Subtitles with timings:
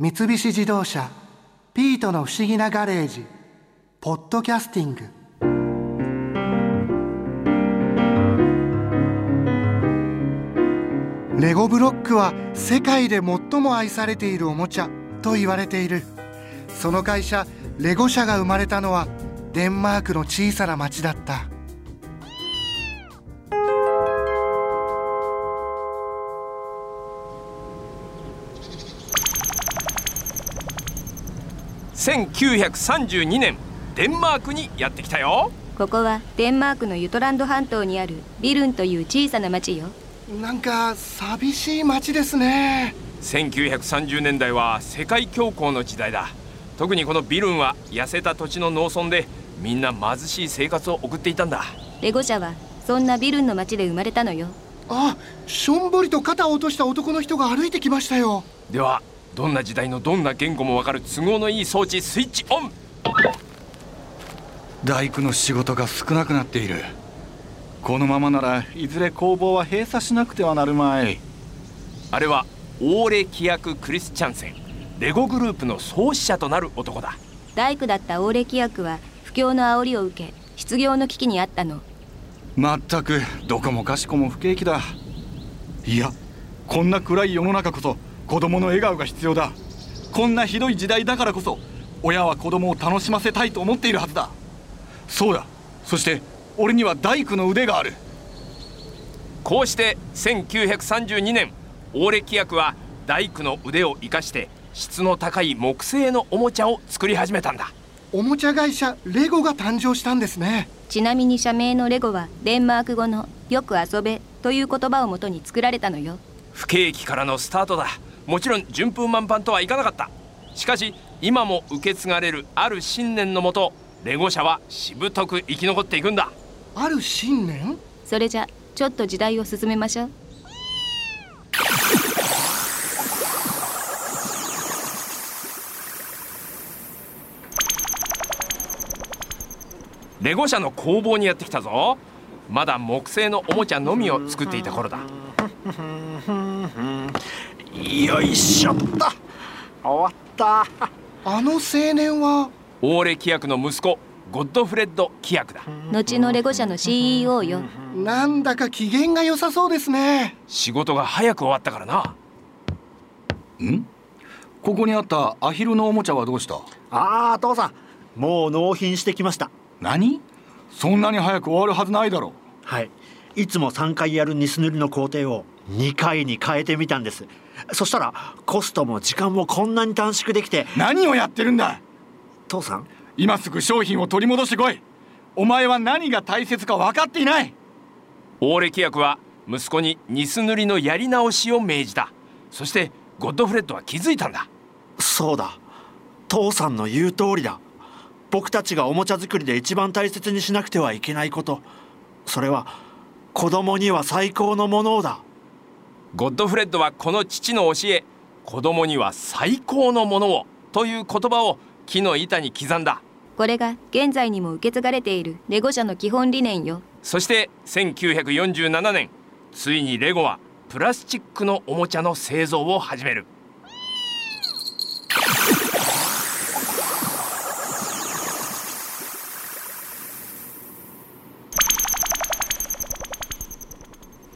[0.00, 1.10] 三菱自動車
[1.74, 3.26] 「ピートの不思議なガレージ」
[4.00, 5.00] 「ポッドキャスティング」
[11.42, 14.88] レゴブロックは世界で最も愛されているおもちゃ
[15.20, 16.04] と言われている。
[16.68, 17.44] その会社
[17.78, 19.08] レゴ社が生まれたのは
[19.52, 21.57] デンマークの小さな町だった。
[31.98, 33.56] 1932年
[33.96, 35.50] デンマークにやってきたよ。
[35.76, 39.86] ここはデンマークのユトランド半島にあるビルンという小さな町よ。
[40.40, 42.94] なんか寂しい町ですね。
[43.20, 46.28] 1930年代は世界恐慌の時代だ。
[46.78, 49.26] 特にこのビルンは痩せた土地の農村で
[49.60, 51.64] みんな貧しい生活を送っていたんだ。
[52.00, 52.54] レゴ社は
[52.86, 54.46] そんなビルンの町で生まれたのよ。
[54.88, 55.16] あ
[55.48, 58.44] しょんぼりと肩を落とした男の人が歩いてきましたよ。
[58.70, 59.02] では
[59.38, 62.72] どんな時代のどんな言語もわかる都合のいい装置スイッチオン。
[64.84, 66.82] 大工の仕事が少なくなっている。
[67.80, 71.20] このままならいずれ工房は閉鎖しなくてはなるまい。
[72.10, 72.46] あれは
[72.80, 74.56] オーレ規約クリスチャンセン。
[74.98, 77.16] レゴグループの創始者となる男だ。
[77.54, 81.80] 大工だったオーレ規約は不況の煽りを受け失業の危機にあったの。
[82.56, 84.80] まったくどこもかしこも不景気だ。
[85.86, 86.10] いや
[86.66, 87.96] こんな暗い世の中こそ
[88.28, 89.52] 子供の笑顔が必要だ。
[90.12, 91.58] こんなひどい時代だからこそ
[92.02, 94.28] 親は子供を楽しませたいと思っているはずだ。
[95.08, 95.46] そうだ。
[95.84, 96.20] そして
[96.58, 97.94] 俺には大工の腕がある。
[99.44, 101.52] こうして1932年
[101.94, 102.74] オーレ規約は
[103.06, 107.72] 大工の腕を生かして質の高い木製のおもちゃを作り始めたんだ。
[108.12, 110.68] おもちゃ会社レゴが誕生したんですね。
[110.90, 116.18] ちなみに社名のレゴはデンマーク語のよく遊べという言葉をもとに作られたのよ。
[116.52, 117.86] 不景気からのスタートだ
[118.28, 120.10] もちろん順風満帆とはいかなかった。
[120.54, 123.72] しかし今も受け継がれるある信念のもと
[124.04, 126.30] レゴ社はしぶとく生き残っていくんだ。
[126.74, 127.78] ある信念？
[128.04, 130.10] それじゃちょっと時代を進めましょう。
[140.20, 141.96] レゴ社の工房にやってきたぞ。
[142.50, 144.98] まだ木製のおもちゃのみを作っていた頃だ
[147.78, 148.84] よいしょっと。
[148.86, 148.98] 終
[149.82, 150.66] わった。
[151.24, 151.60] あの青
[151.94, 152.50] 年は？
[152.82, 153.98] オーレ規約の息子
[154.30, 155.62] ゴッドフレッド規約だ。
[155.92, 157.60] 後のレゴ社の CEO よ。
[157.94, 160.36] なんだか機嫌が良さそうですね。
[160.46, 162.14] 仕事が早く終わったからな。
[163.64, 163.86] ん？
[164.62, 166.56] ここにあったアヒルのおもちゃはどうした？
[166.90, 168.20] ああ父さん。
[168.20, 169.50] もう納品してきました。
[169.80, 170.20] 何？
[170.70, 172.32] そんなに早く終わるはずないだろ
[172.64, 172.90] はい。
[173.36, 177.26] いつも3回やるニス塗りの工程を2回に変えてみたんです。
[177.72, 178.14] そしたら
[178.46, 181.80] コストも時間もこんなに短縮できて何をやってるんだ？
[182.48, 182.86] 父さん。
[183.16, 184.80] 今すぐ商品を取り戻してこい。
[185.36, 187.54] お前は何が大切か分かっていない。
[188.40, 189.18] オーレ規約は
[189.48, 192.12] 息子にニス塗りのやり直しを命じた。
[192.50, 194.48] そしてゴッドフレッドは気づいたんだ。
[194.98, 195.58] そうだ。
[196.28, 197.58] 父さんの言う通りだ。
[198.30, 201.60] 僕たちがおもちゃ作りで一番大切にしなくてはいけないこと。
[202.26, 202.66] それは
[203.32, 205.20] 子供には最高のものだ
[206.16, 208.02] ゴッドフレッドはこの父の教え
[208.46, 213.02] 子供には最高のものをという言葉を木の板に刻んだ。
[213.36, 216.80] これが現在にも受け継がれているレゴ社の基本理念よ。
[217.02, 219.10] そして1947年
[219.52, 220.38] ついにレゴは
[220.70, 223.26] プラスチックのおもちゃの製造を始める。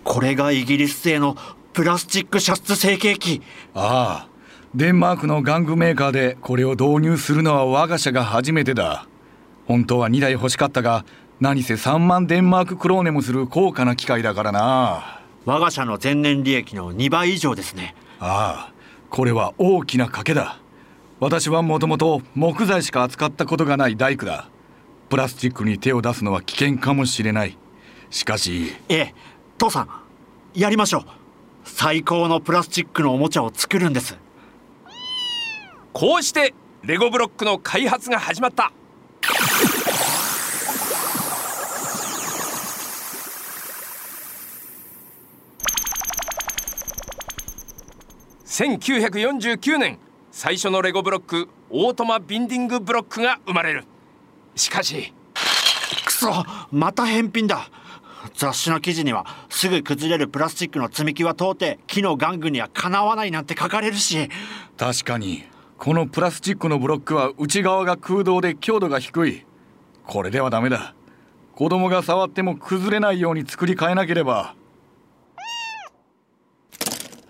[0.04, 1.36] これがイギリス製の
[1.72, 3.42] プラスチック射出成形機。
[3.74, 4.28] ああ。
[4.74, 9.06] デンマークの玩具メーカーでこれを導入するのは我が社が初めてだ。
[9.66, 11.04] 本当は2台欲しかったが
[11.40, 15.20] 何せ3万デンマーククローネもする高価な機械だからな。
[15.44, 17.94] 我が社の前年利益の2倍以上ですね。
[18.20, 18.72] ああ。
[19.10, 20.58] これは大きな賭けだ。
[21.20, 24.48] 私はもともと木材しか扱ったことがない大工だ。
[25.08, 27.58] プラスチックに手を出すのは危険かもしれない。
[28.10, 28.74] しかし。
[28.88, 29.14] ええ
[29.58, 29.88] 父さん
[30.54, 31.21] やりましょう
[31.64, 34.16] 最高のプラスチックのおもちゃを作るんです。
[35.92, 38.72] こうしてレゴブロックの開発が始まった。
[48.44, 49.98] 1949年
[50.30, 53.84] 最初のレゴブロックオートマビンディングブロックが生まれる。
[54.54, 55.14] しかし
[56.04, 57.70] くそまた返品だ
[58.34, 64.28] 雑誌の記事にはすぐ崩れるプラスチックの積み木は到底木の玩具にはかなわないなんて書かれるし。
[64.76, 65.44] 確かに
[65.78, 69.44] このプラスチックのブロックは内側が空洞で強度が低い。
[70.06, 70.94] これではダメだ。
[71.54, 74.54] 子供が触っても崩れないように作り変えなければ。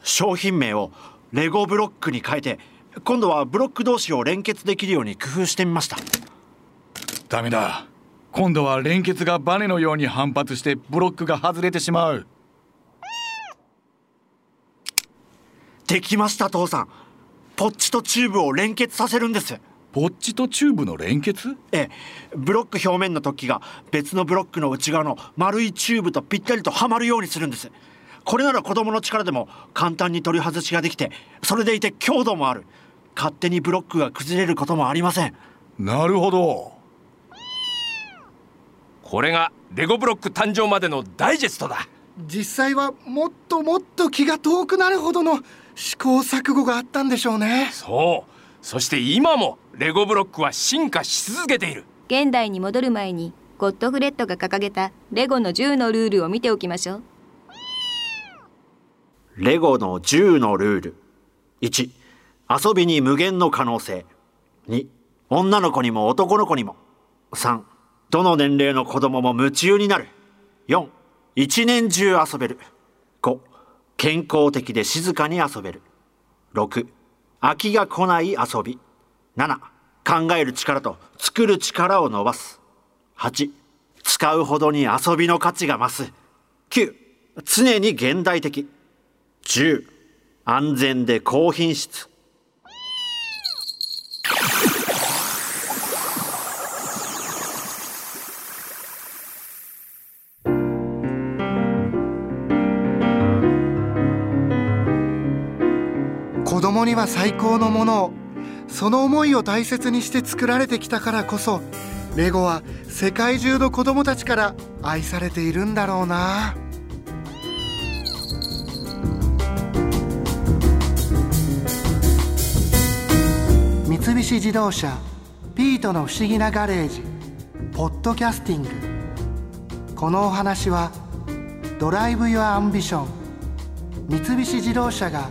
[0.03, 0.93] 商品名を
[1.33, 2.59] レゴブロックに変えて
[3.05, 5.97] 今度はブロック同士を連結できるように工夫してみました。
[7.29, 7.87] ダメだ
[8.33, 12.27] 今度は連結がバネのように反発してブロックが外れてしまう。
[15.87, 16.89] できました父さん。
[17.57, 19.61] ポッチとチューブを連結させるんです。
[19.93, 21.55] ポッチとチューブの連結？
[21.73, 21.91] ええ。
[22.35, 27.71] ブロック表面の突起が別のブロックの内側の丸いチューブとぴったりとはまるようにするんです。
[28.25, 31.11] これなら子供の力でも簡単に取り外しができて
[31.43, 32.65] それでいて強度もある。
[33.15, 35.35] 勝手にブロックが崩れることもありません。
[35.79, 36.72] なるほど
[39.13, 41.87] これがレゴブロック誕生までのダイジェストだ。
[42.27, 45.41] 実際はもっともっと気が遠くなるほどの
[45.75, 47.69] 試行錯誤があったんでしょうね。
[47.73, 48.33] そう。
[48.63, 51.85] そして今もレゴブロックは進化し続けている。
[52.07, 57.03] 現代に戻る前にゴッドフレッドが掲げたレゴの10のルールを見ておきましょう。
[59.37, 60.97] レゴの10のルール。
[61.61, 61.91] 1
[62.49, 64.07] 遊びに無限の可能性。
[64.71, 64.87] 2
[65.29, 66.77] 女の子にも男の子にも。
[67.33, 67.72] 3
[68.13, 70.07] どの年齢の子供も夢中になる。
[70.69, 70.87] 4
[71.35, 72.59] 一年中遊べる。
[73.23, 73.39] 5
[73.97, 75.81] 健康的で静かに遊べる。
[76.53, 76.87] 6
[77.41, 78.79] 飽きが来ない遊び。
[79.39, 79.57] 7
[80.05, 82.61] 考える力と作る力を伸ばす。
[83.17, 83.51] 8
[84.03, 86.13] 使うほどに遊びの価値が増す。
[86.69, 86.95] 9
[87.47, 88.69] 常に現代的。
[89.47, 89.87] 10
[90.45, 92.12] 安全で高品質。
[106.73, 108.13] 供には最高のものを
[108.67, 111.61] その思いを大切にして作られてきたからこそ
[112.17, 116.57] レゴは世界中の子供たちから愛されているんだろうな。
[123.87, 124.97] 三菱自動車
[125.55, 127.03] ピートの不思議なガレージ
[127.73, 128.69] ポッドキャスティング。
[129.95, 130.91] このお話は
[131.79, 133.09] Drive your ambition
[134.09, 135.31] 三菱自動車が